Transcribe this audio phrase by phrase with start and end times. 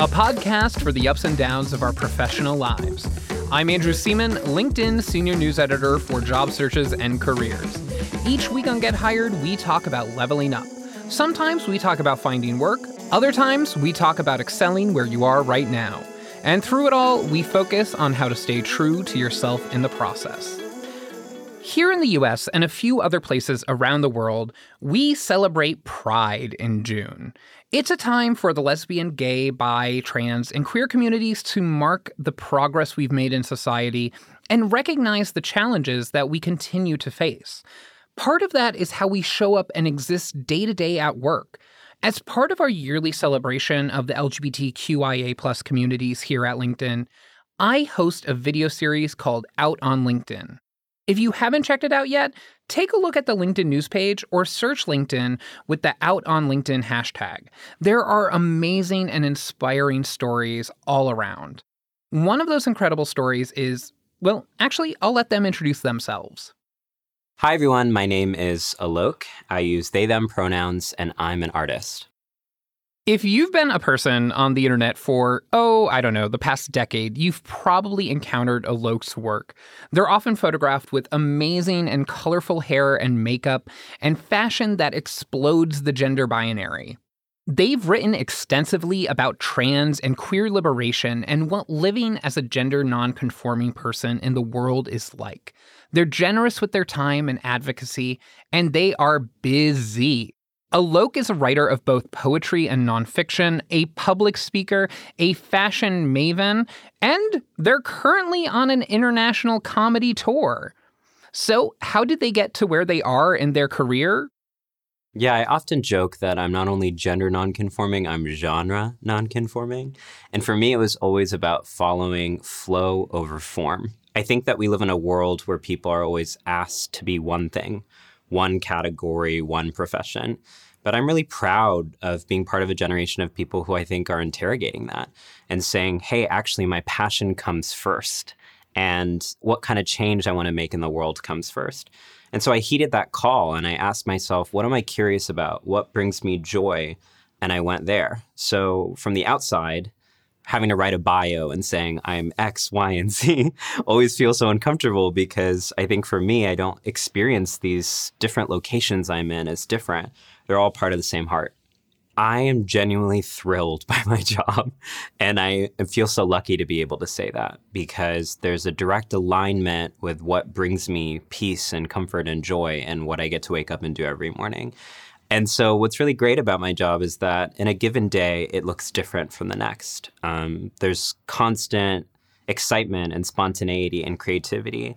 [0.00, 3.06] a podcast for the ups and downs of our professional lives.
[3.52, 7.78] I'm Andrew Seaman, LinkedIn Senior News Editor for job searches and careers.
[8.26, 10.64] Each week on Get Hired, we talk about leveling up.
[11.10, 12.80] Sometimes we talk about finding work,
[13.12, 16.02] other times we talk about excelling where you are right now.
[16.44, 19.90] And through it all, we focus on how to stay true to yourself in the
[19.90, 20.59] process.
[21.62, 26.54] Here in the US and a few other places around the world, we celebrate Pride
[26.54, 27.34] in June.
[27.70, 32.32] It's a time for the lesbian, gay, bi, trans, and queer communities to mark the
[32.32, 34.12] progress we've made in society
[34.48, 37.62] and recognize the challenges that we continue to face.
[38.16, 41.60] Part of that is how we show up and exist day to day at work.
[42.02, 47.06] As part of our yearly celebration of the LGBTQIA communities here at LinkedIn,
[47.58, 50.58] I host a video series called Out on LinkedIn.
[51.10, 52.34] If you haven't checked it out yet,
[52.68, 56.48] take a look at the LinkedIn news page or search LinkedIn with the Out on
[56.48, 57.48] LinkedIn hashtag.
[57.80, 61.64] There are amazing and inspiring stories all around.
[62.10, 66.54] One of those incredible stories is, well, actually, I'll let them introduce themselves.
[67.38, 67.90] Hi, everyone.
[67.90, 69.24] My name is Alok.
[69.48, 72.06] I use they, them pronouns, and I'm an artist.
[73.10, 76.70] If you've been a person on the internet for, oh, I don't know, the past
[76.70, 79.56] decade, you've probably encountered Alok's work.
[79.90, 83.68] They're often photographed with amazing and colorful hair and makeup
[84.00, 86.98] and fashion that explodes the gender binary.
[87.48, 93.72] They've written extensively about trans and queer liberation and what living as a gender nonconforming
[93.72, 95.52] person in the world is like.
[95.90, 98.20] They're generous with their time and advocacy,
[98.52, 100.36] and they are busy.
[100.72, 104.88] Alok is a writer of both poetry and nonfiction, a public speaker,
[105.18, 106.68] a fashion maven,
[107.02, 110.72] and they're currently on an international comedy tour.
[111.32, 114.28] So, how did they get to where they are in their career?
[115.12, 119.96] Yeah, I often joke that I'm not only gender nonconforming, I'm genre nonconforming.
[120.32, 123.94] And for me, it was always about following flow over form.
[124.14, 127.18] I think that we live in a world where people are always asked to be
[127.18, 127.82] one thing
[128.30, 130.38] one category, one profession.
[130.82, 134.08] But I'm really proud of being part of a generation of people who I think
[134.08, 135.10] are interrogating that
[135.50, 138.34] and saying, hey, actually, my passion comes first.
[138.74, 141.90] And what kind of change I want to make in the world comes first.
[142.32, 145.66] And so I heeded that call and I asked myself, what am I curious about?
[145.66, 146.96] What brings me joy?
[147.42, 148.22] And I went there.
[148.36, 149.90] So from the outside,
[150.44, 153.52] having to write a bio and saying I'm X, Y, and Z
[153.86, 159.10] always feels so uncomfortable because I think for me, I don't experience these different locations
[159.10, 160.10] I'm in as different.
[160.46, 161.54] They're all part of the same heart.
[162.16, 164.72] I am genuinely thrilled by my job.
[165.18, 169.12] And I feel so lucky to be able to say that because there's a direct
[169.12, 173.52] alignment with what brings me peace and comfort and joy and what I get to
[173.52, 174.74] wake up and do every morning.
[175.30, 178.64] And so, what's really great about my job is that in a given day, it
[178.64, 180.10] looks different from the next.
[180.24, 182.08] Um, there's constant
[182.48, 184.96] excitement and spontaneity and creativity.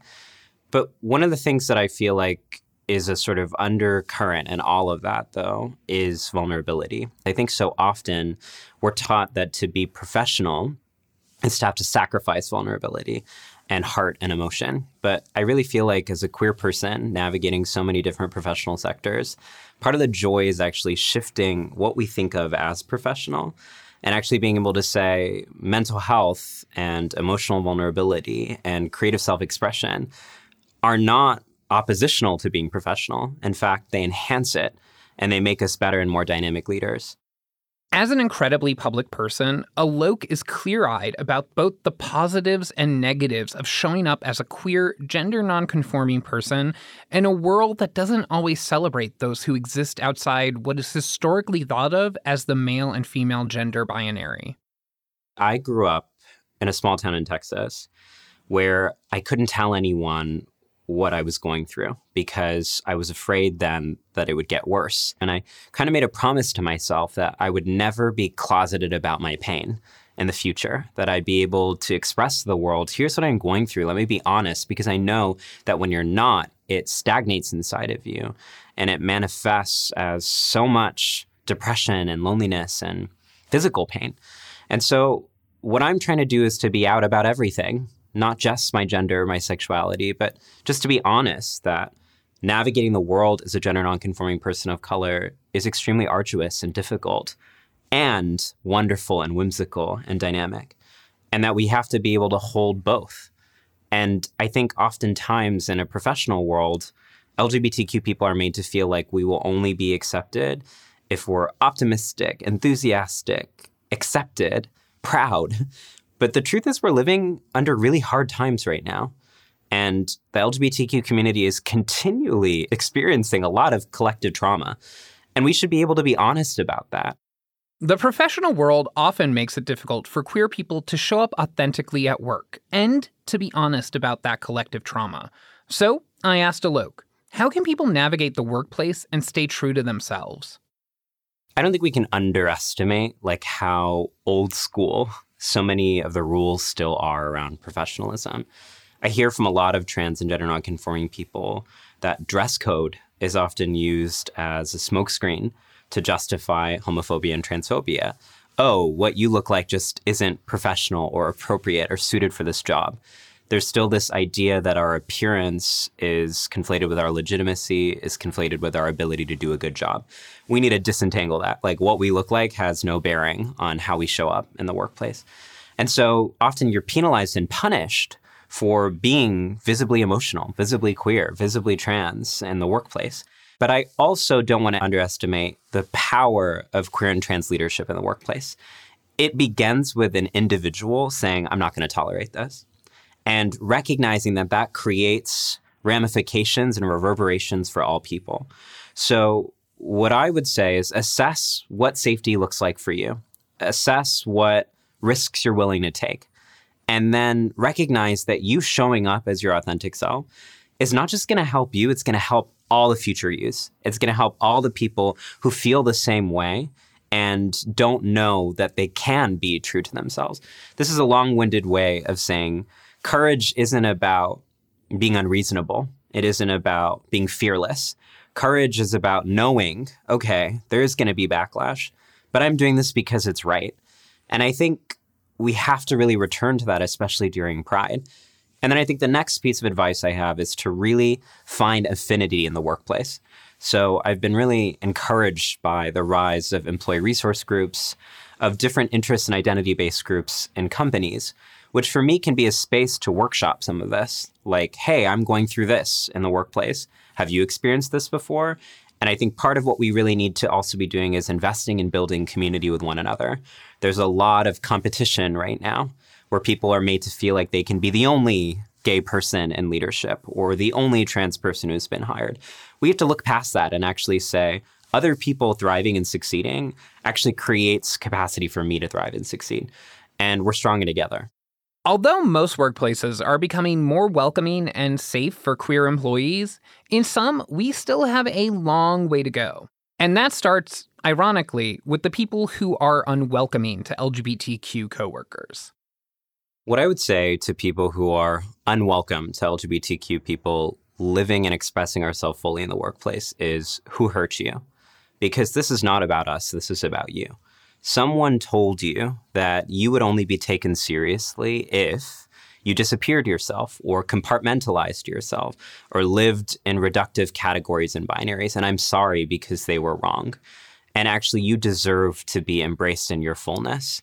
[0.71, 4.59] But one of the things that I feel like is a sort of undercurrent in
[4.59, 7.07] all of that, though, is vulnerability.
[7.25, 8.37] I think so often
[8.81, 10.75] we're taught that to be professional
[11.43, 13.23] is to have to sacrifice vulnerability
[13.69, 14.87] and heart and emotion.
[15.01, 19.37] But I really feel like as a queer person navigating so many different professional sectors,
[19.79, 23.55] part of the joy is actually shifting what we think of as professional
[24.03, 30.09] and actually being able to say mental health and emotional vulnerability and creative self expression
[30.83, 33.33] are not oppositional to being professional.
[33.41, 34.75] In fact, they enhance it
[35.17, 37.17] and they make us better and more dynamic leaders.
[37.95, 43.53] As an incredibly public person, Alok is clear eyed about both the positives and negatives
[43.53, 46.73] of showing up as a queer, gender nonconforming person
[47.11, 51.93] in a world that doesn't always celebrate those who exist outside what is historically thought
[51.93, 54.57] of as the male and female gender binary.
[55.37, 56.09] I grew up
[56.59, 57.89] in a small town in Texas
[58.47, 60.47] where I couldn't tell anyone
[60.85, 65.15] what I was going through because I was afraid then that it would get worse.
[65.21, 68.93] And I kind of made a promise to myself that I would never be closeted
[68.93, 69.79] about my pain
[70.17, 73.39] in the future, that I'd be able to express to the world, here's what I'm
[73.39, 73.87] going through.
[73.87, 78.05] Let me be honest because I know that when you're not, it stagnates inside of
[78.05, 78.35] you
[78.77, 83.09] and it manifests as so much depression and loneliness and
[83.49, 84.15] physical pain.
[84.69, 85.29] And so
[85.61, 89.25] what I'm trying to do is to be out about everything, not just my gender,
[89.25, 91.93] my sexuality, but just to be honest that
[92.41, 97.35] navigating the world as a gender nonconforming person of color is extremely arduous and difficult
[97.91, 100.75] and wonderful and whimsical and dynamic.
[101.31, 103.29] And that we have to be able to hold both.
[103.91, 106.91] And I think oftentimes in a professional world,
[107.37, 110.63] LGBTQ people are made to feel like we will only be accepted
[111.09, 114.67] if we're optimistic, enthusiastic, accepted,
[115.01, 115.53] proud.
[116.23, 119.11] But the truth is, we're living under really hard times right now.
[119.69, 124.77] And the LGBTQ community is continually experiencing a lot of collective trauma.
[125.35, 127.17] And we should be able to be honest about that.
[127.81, 132.21] The professional world often makes it difficult for queer people to show up authentically at
[132.21, 135.29] work and to be honest about that collective trauma.
[135.67, 140.57] So I asked Alok, how can people navigate the workplace and stay true to themselves?
[141.57, 145.09] I don't think we can underestimate like how old school
[145.43, 148.45] so many of the rules still are around professionalism.
[149.01, 151.67] I hear from a lot of trans and gender nonconforming people
[151.99, 155.51] that dress code is often used as a smokescreen
[155.89, 158.13] to justify homophobia and transphobia.
[158.57, 162.97] Oh, what you look like just isn't professional or appropriate or suited for this job
[163.53, 168.75] there's still this idea that our appearance is conflated with our legitimacy, is conflated with
[168.75, 170.03] our ability to do a good job.
[170.47, 171.59] We need to disentangle that.
[171.63, 174.73] Like what we look like has no bearing on how we show up in the
[174.73, 175.23] workplace.
[175.77, 178.17] And so often you're penalized and punished
[178.47, 183.23] for being visibly emotional, visibly queer, visibly trans in the workplace.
[183.59, 187.95] But I also don't want to underestimate the power of queer and trans leadership in
[187.95, 188.57] the workplace.
[189.19, 192.65] It begins with an individual saying, I'm not going to tolerate this
[193.25, 198.49] and recognizing that that creates ramifications and reverberations for all people.
[198.93, 203.21] So, what I would say is assess what safety looks like for you,
[203.59, 204.71] assess what
[205.01, 206.29] risks you're willing to take,
[206.87, 210.25] and then recognize that you showing up as your authentic self
[210.79, 213.71] is not just going to help you, it's going to help all the future yous.
[213.83, 216.69] It's going to help all the people who feel the same way
[217.11, 220.41] and don't know that they can be true to themselves.
[220.77, 222.65] This is a long winded way of saying,
[223.03, 224.41] courage isn't about
[224.97, 225.89] being unreasonable.
[226.11, 227.95] It isn't about being fearless.
[228.33, 231.91] Courage is about knowing, okay, there is going to be backlash,
[232.31, 233.75] but I'm doing this because it's right.
[234.29, 234.97] And I think
[235.37, 238.07] we have to really return to that, especially during Pride.
[238.61, 241.85] And then I think the next piece of advice I have is to really find
[241.85, 243.19] affinity in the workplace.
[243.59, 247.95] So I've been really encouraged by the rise of employee resource groups,
[248.39, 251.33] of different interest and identity based groups in companies
[251.73, 254.31] which for me can be a space to workshop some of this.
[254.45, 256.87] Like, hey, I'm going through this in the workplace.
[257.15, 258.59] Have you experienced this before?
[259.01, 261.79] And I think part of what we really need to also be doing is investing
[261.79, 263.41] in building community with one another.
[263.81, 265.89] There's a lot of competition right now
[266.29, 269.69] where people are made to feel like they can be the only gay person in
[269.69, 272.37] leadership or the only trans person who's been hired.
[272.81, 274.61] We have to look past that and actually say,
[274.93, 279.71] other people thriving and succeeding actually creates capacity for me to thrive and succeed.
[280.19, 281.31] And we're stronger together.
[281.85, 287.73] Although most workplaces are becoming more welcoming and safe for queer employees, in some, we
[287.73, 289.67] still have a long way to go.
[289.99, 295.73] And that starts, ironically, with the people who are unwelcoming to LGBTQ coworkers.
[296.63, 302.05] What I would say to people who are unwelcome to LGBTQ people living and expressing
[302.05, 304.61] ourselves fully in the workplace is who hurt you?
[305.19, 307.35] Because this is not about us, this is about you
[307.83, 312.29] someone told you that you would only be taken seriously if
[312.63, 315.57] you disappeared yourself or compartmentalized yourself
[315.91, 318.55] or lived in reductive categories and binaries.
[318.55, 320.33] And I'm sorry because they were wrong.
[320.95, 324.01] And actually, you deserve to be embraced in your fullness.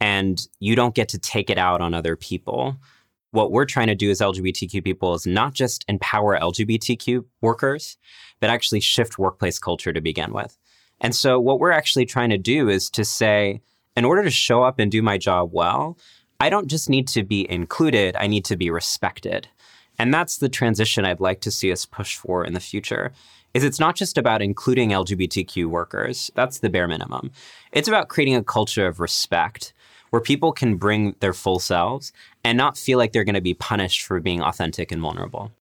[0.00, 2.76] And you don't get to take it out on other people.
[3.30, 7.96] What we're trying to do as LGBTQ people is not just empower LGBTQ workers,
[8.40, 10.58] but actually shift workplace culture to begin with.
[11.00, 13.60] And so, what we're actually trying to do is to say,
[13.96, 15.98] in order to show up and do my job well,
[16.38, 19.48] I don't just need to be included, I need to be respected.
[19.98, 23.12] And that's the transition I'd like to see us push for in the future.
[23.52, 26.30] Is it's not just about including LGBTQ workers.
[26.34, 27.32] That's the bare minimum.
[27.72, 29.74] It's about creating a culture of respect
[30.10, 32.12] where people can bring their full selves
[32.44, 35.52] and not feel like they're going to be punished for being authentic and vulnerable.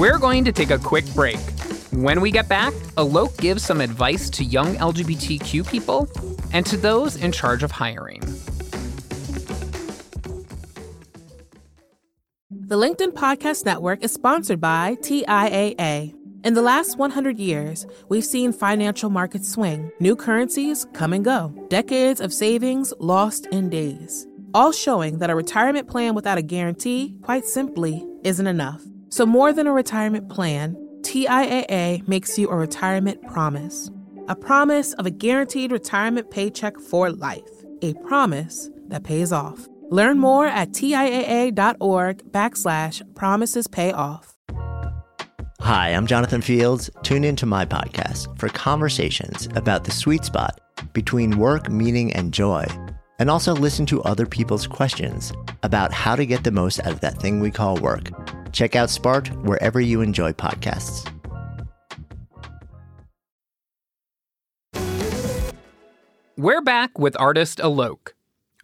[0.00, 1.36] We're going to take a quick break.
[1.92, 6.08] When we get back, Alok gives some advice to young LGBTQ people
[6.54, 8.22] and to those in charge of hiring.
[12.48, 16.14] The LinkedIn Podcast Network is sponsored by TIAA.
[16.44, 21.52] In the last 100 years, we've seen financial markets swing, new currencies come and go,
[21.68, 27.16] decades of savings lost in days, all showing that a retirement plan without a guarantee,
[27.20, 28.80] quite simply, isn't enough.
[29.10, 33.90] So, more than a retirement plan, TIAA makes you a retirement promise
[34.28, 37.50] a promise of a guaranteed retirement paycheck for life,
[37.82, 39.66] a promise that pays off.
[39.90, 44.36] Learn more at TIAA.org backslash promises pay off.
[45.58, 46.88] Hi, I'm Jonathan Fields.
[47.02, 50.60] Tune into my podcast for conversations about the sweet spot
[50.92, 52.64] between work, meaning, and joy.
[53.18, 55.32] And also listen to other people's questions
[55.64, 58.10] about how to get the most out of that thing we call work.
[58.52, 61.10] Check out Sparked wherever you enjoy podcasts.
[66.36, 68.12] We're back with artist Alok.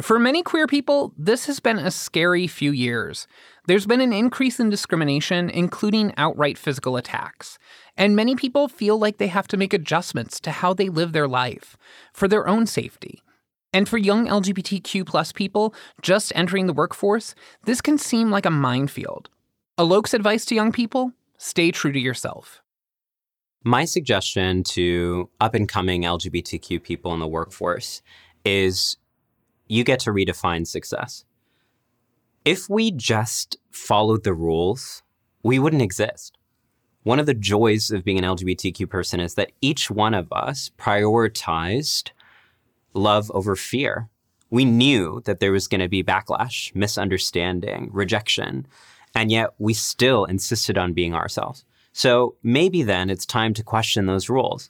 [0.01, 3.27] For many queer people, this has been a scary few years.
[3.67, 7.59] There's been an increase in discrimination, including outright physical attacks.
[7.97, 11.29] And many people feel like they have to make adjustments to how they live their
[11.29, 11.77] life
[12.13, 13.23] for their own safety.
[13.73, 18.51] And for young LGBTQ plus people just entering the workforce, this can seem like a
[18.51, 19.29] minefield.
[19.79, 22.63] Alok's advice to young people stay true to yourself.
[23.63, 28.01] My suggestion to up and coming LGBTQ people in the workforce
[28.43, 28.97] is
[29.67, 31.27] you get to redefine success.
[32.47, 35.03] If we just followed the rules,
[35.43, 36.39] we wouldn't exist.
[37.03, 40.71] One of the joys of being an LGBTQ person is that each one of us
[40.79, 42.13] prioritized
[42.95, 44.09] love over fear.
[44.49, 48.67] We knew that there was going to be backlash, misunderstanding, rejection,
[49.17, 51.65] and yet we still insisted on being ourselves.
[51.93, 54.69] So maybe then it's time to question those rules.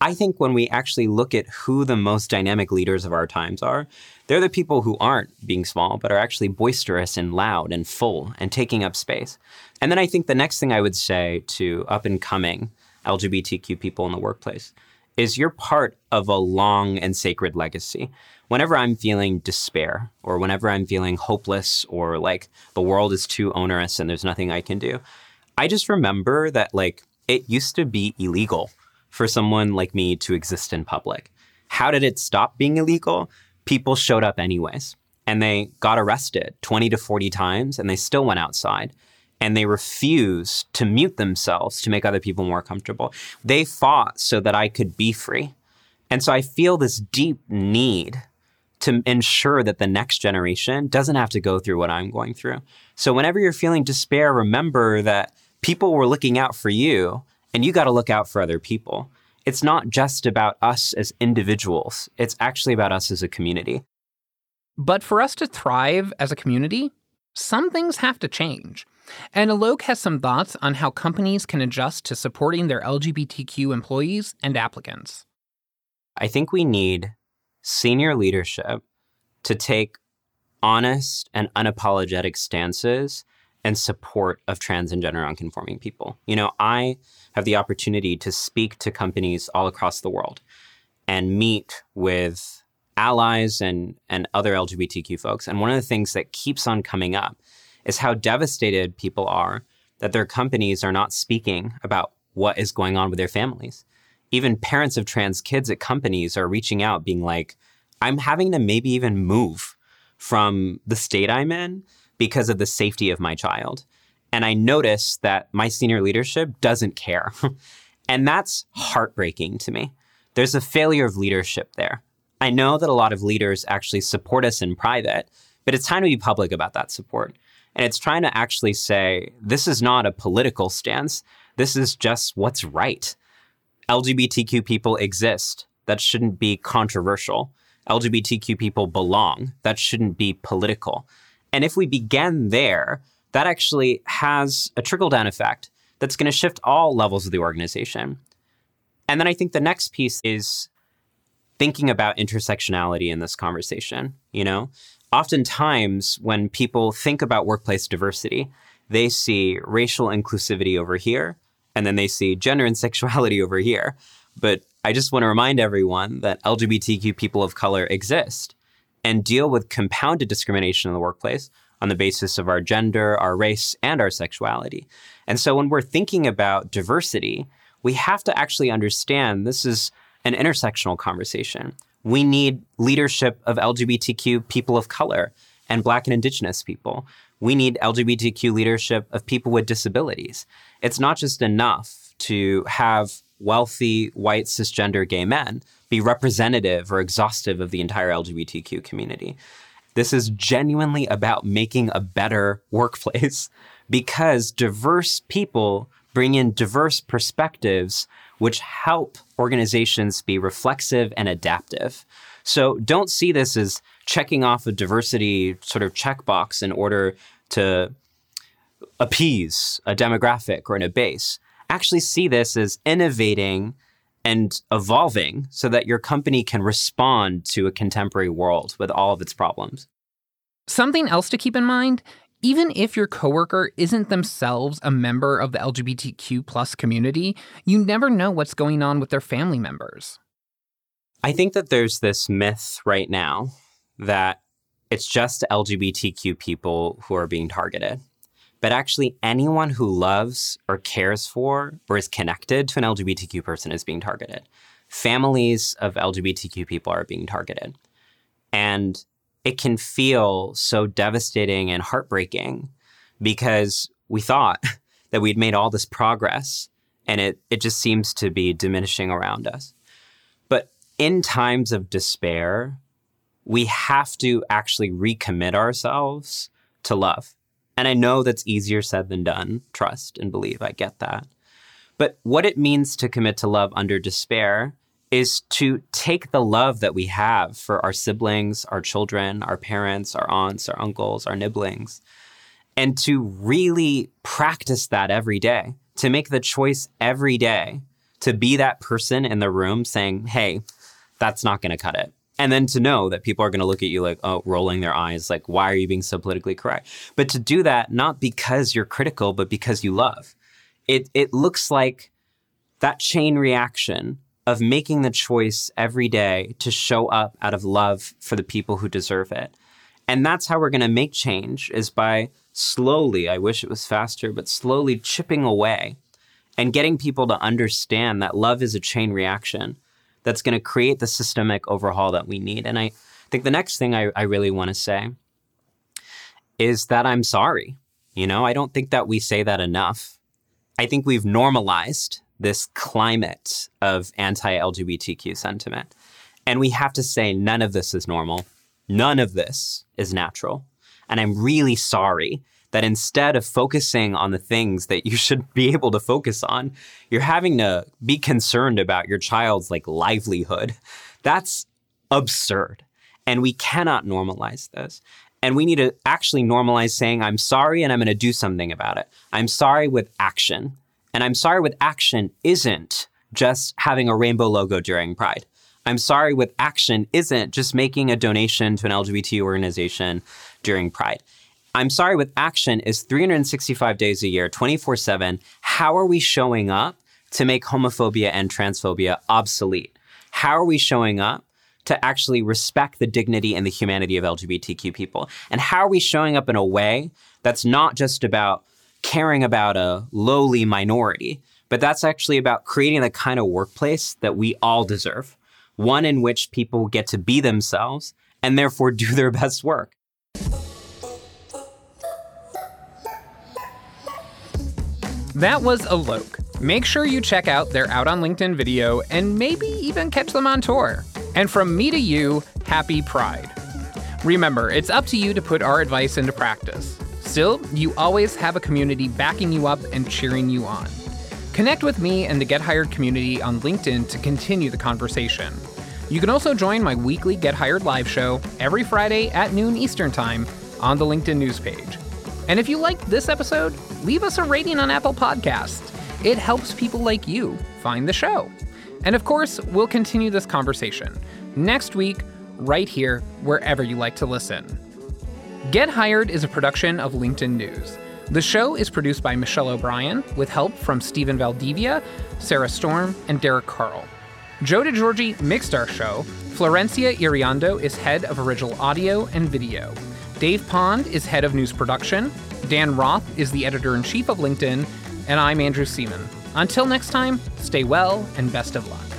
[0.00, 3.62] I think when we actually look at who the most dynamic leaders of our times
[3.62, 3.88] are,
[4.28, 8.32] they're the people who aren't being small, but are actually boisterous and loud and full
[8.38, 9.36] and taking up space.
[9.82, 12.70] And then I think the next thing I would say to up and coming
[13.04, 14.72] LGBTQ people in the workplace
[15.16, 18.10] is you're part of a long and sacred legacy.
[18.50, 23.52] Whenever I'm feeling despair or whenever I'm feeling hopeless or like the world is too
[23.52, 24.98] onerous and there's nothing I can do,
[25.56, 28.72] I just remember that like it used to be illegal
[29.08, 31.30] for someone like me to exist in public.
[31.68, 33.30] How did it stop being illegal?
[33.66, 34.96] People showed up anyways
[35.28, 38.92] and they got arrested 20 to 40 times and they still went outside
[39.40, 43.14] and they refused to mute themselves to make other people more comfortable.
[43.44, 45.54] They fought so that I could be free.
[46.10, 48.20] And so I feel this deep need
[48.80, 52.58] to ensure that the next generation doesn't have to go through what I'm going through.
[52.94, 57.22] So whenever you're feeling despair, remember that people were looking out for you
[57.52, 59.10] and you got to look out for other people.
[59.46, 63.82] It's not just about us as individuals, it's actually about us as a community.
[64.76, 66.90] But for us to thrive as a community,
[67.34, 68.86] some things have to change.
[69.34, 74.34] And Alok has some thoughts on how companies can adjust to supporting their LGBTQ employees
[74.42, 75.26] and applicants.
[76.16, 77.12] I think we need
[77.62, 78.82] senior leadership
[79.42, 79.96] to take
[80.62, 83.24] honest and unapologetic stances
[83.64, 86.18] and support of trans and gender nonconforming people.
[86.26, 86.96] You know, I
[87.32, 90.40] have the opportunity to speak to companies all across the world
[91.06, 92.62] and meet with
[92.96, 95.48] allies and, and other LGBTQ folks.
[95.48, 97.36] And one of the things that keeps on coming up
[97.84, 99.64] is how devastated people are
[99.98, 103.84] that their companies are not speaking about what is going on with their families.
[104.30, 107.56] Even parents of trans kids at companies are reaching out, being like,
[108.00, 109.76] I'm having to maybe even move
[110.16, 111.82] from the state I'm in
[112.18, 113.84] because of the safety of my child.
[114.32, 117.32] And I notice that my senior leadership doesn't care.
[118.08, 119.92] and that's heartbreaking to me.
[120.34, 122.02] There's a failure of leadership there.
[122.40, 125.28] I know that a lot of leaders actually support us in private,
[125.64, 127.36] but it's time to be public about that support.
[127.74, 131.22] And it's trying to actually say, this is not a political stance.
[131.56, 133.14] This is just what's right.
[133.90, 135.66] LGBTQ people exist.
[135.86, 137.52] That shouldn't be controversial.
[137.88, 139.52] LGBTQ people belong.
[139.62, 141.08] That shouldn't be political.
[141.52, 146.36] And if we begin there, that actually has a trickle down effect that's going to
[146.36, 148.18] shift all levels of the organization.
[149.08, 150.68] And then I think the next piece is
[151.58, 154.14] thinking about intersectionality in this conversation.
[154.30, 154.70] You know,
[155.12, 158.52] oftentimes when people think about workplace diversity,
[158.88, 161.38] they see racial inclusivity over here,
[161.74, 163.96] and then they see gender and sexuality over here.
[164.38, 168.54] But I just want to remind everyone that LGBTQ people of color exist
[169.04, 171.50] and deal with compounded discrimination in the workplace
[171.82, 174.86] on the basis of our gender, our race, and our sexuality.
[175.26, 177.46] And so when we're thinking about diversity,
[177.82, 179.90] we have to actually understand this is
[180.24, 181.74] an intersectional conversation.
[182.02, 185.32] We need leadership of LGBTQ people of color
[185.68, 187.06] and Black and Indigenous people.
[187.40, 190.46] We need LGBTQ leadership of people with disabilities.
[190.82, 197.60] It's not just enough to have wealthy, white, cisgender gay men be representative or exhaustive
[197.60, 199.36] of the entire LGBTQ community.
[199.94, 203.50] This is genuinely about making a better workplace
[203.88, 208.06] because diverse people bring in diverse perspectives,
[208.38, 212.04] which help organizations be reflexive and adaptive.
[212.42, 217.16] So don't see this as checking off a diversity sort of checkbox in order
[217.50, 217.92] to
[218.98, 221.38] appease a demographic or in a base.
[221.68, 223.74] Actually, see this as innovating
[224.24, 229.22] and evolving so that your company can respond to a contemporary world with all of
[229.22, 229.86] its problems.
[230.66, 232.02] Something else to keep in mind
[232.42, 238.08] even if your coworker isn't themselves a member of the LGBTQ plus community, you never
[238.08, 240.18] know what's going on with their family members.
[241.22, 243.52] I think that there's this myth right now
[243.98, 244.40] that
[244.90, 248.00] it's just LGBTQ people who are being targeted.
[248.60, 253.72] But actually, anyone who loves or cares for or is connected to an LGBTQ person
[253.72, 254.42] is being targeted.
[254.88, 257.76] Families of LGBTQ people are being targeted.
[258.52, 259.02] And
[259.44, 262.68] it can feel so devastating and heartbreaking
[263.22, 264.62] because we thought
[265.10, 266.68] that we'd made all this progress
[267.06, 269.74] and it, it just seems to be diminishing around us.
[271.00, 272.78] In times of despair,
[273.46, 276.50] we have to actually recommit ourselves
[276.82, 277.34] to love.
[277.74, 279.62] And I know that's easier said than done.
[279.72, 280.60] Trust and believe.
[280.60, 281.26] I get that.
[281.96, 284.74] But what it means to commit to love under despair
[285.10, 290.14] is to take the love that we have for our siblings, our children, our parents,
[290.14, 292.02] our aunts, our uncles, our nibblings,
[292.76, 297.80] and to really practice that every day, to make the choice every day
[298.20, 300.60] to be that person in the room saying, hey,
[301.20, 302.12] that's not going to cut it.
[302.38, 304.80] And then to know that people are going to look at you like oh rolling
[304.80, 306.88] their eyes like why are you being so politically correct?
[307.14, 310.34] But to do that not because you're critical but because you love.
[310.88, 312.10] It it looks like
[312.80, 318.14] that chain reaction of making the choice every day to show up out of love
[318.20, 319.54] for the people who deserve it.
[320.08, 323.86] And that's how we're going to make change is by slowly i wish it was
[323.86, 325.96] faster but slowly chipping away
[326.58, 329.76] and getting people to understand that love is a chain reaction
[330.22, 332.66] that's going to create the systemic overhaul that we need.
[332.66, 332.92] And I
[333.30, 335.10] think the next thing I, I really want to say
[336.58, 337.76] is that I'm sorry.
[338.14, 340.18] You know, I don't think that we say that enough.
[340.78, 345.94] I think we've normalized this climate of anti LGBTQ sentiment.
[346.46, 348.46] And we have to say none of this is normal.
[348.88, 350.64] None of this is natural.
[351.08, 355.72] And I'm really sorry that instead of focusing on the things that you should be
[355.72, 356.72] able to focus on,
[357.10, 360.74] you're having to be concerned about your child's like livelihood.
[361.22, 361.66] That's
[362.10, 362.84] absurd.
[363.26, 365.02] And we cannot normalize this.
[365.42, 368.72] And we need to actually normalize saying, I'm sorry and I'm going to do something
[368.72, 369.08] about it.
[369.32, 370.76] I'm sorry with action.
[371.14, 375.46] And I'm sorry with action isn't just having a rainbow logo during Pride.
[375.86, 380.22] I'm sorry with action isn't just making a donation to an LGBT organization
[380.62, 381.22] during Pride.
[381.72, 385.38] I'm sorry with action is 365 days a year, 24 7.
[385.60, 386.96] How are we showing up
[387.30, 389.96] to make homophobia and transphobia obsolete?
[390.32, 391.44] How are we showing up
[391.84, 395.30] to actually respect the dignity and the humanity of LGBTQ people?
[395.48, 397.12] And how are we showing up in a way
[397.44, 398.64] that's not just about
[399.02, 404.36] caring about a lowly minority, but that's actually about creating the kind of workplace that
[404.36, 405.36] we all deserve?
[405.76, 409.94] One in which people get to be themselves and therefore do their best work.
[415.36, 416.60] That was Alok.
[416.60, 420.44] Make sure you check out their Out on LinkedIn video and maybe even catch them
[420.44, 421.04] on tour.
[421.36, 423.48] And from me to you, happy Pride.
[424.24, 426.98] Remember, it's up to you to put our advice into practice.
[427.20, 430.88] Still, you always have a community backing you up and cheering you on.
[431.52, 435.54] Connect with me and the Get Hired community on LinkedIn to continue the conversation.
[436.08, 440.10] You can also join my weekly Get Hired live show every Friday at noon Eastern
[440.10, 440.44] Time
[440.80, 441.98] on the LinkedIn news page.
[442.50, 445.94] And if you liked this episode, leave us a rating on Apple Podcasts.
[446.26, 448.50] It helps people like you find the show.
[449.04, 451.16] And of course, we'll continue this conversation
[451.54, 452.24] next week,
[452.56, 454.66] right here, wherever you like to listen.
[455.70, 457.96] Get Hired is a production of LinkedIn News.
[458.32, 462.02] The show is produced by Michelle O'Brien with help from Stephen Valdivia,
[462.40, 464.02] Sarah Storm, and Derek Carl.
[464.64, 466.24] Joe DeGiorgi mixed our show.
[466.56, 469.94] Florencia Iriondo is head of original audio and video.
[470.40, 472.32] Dave Pond is head of news production,
[472.70, 474.86] Dan Roth is the editor in chief of LinkedIn,
[475.28, 476.26] and I'm Andrew Seaman.
[476.54, 479.09] Until next time, stay well and best of luck.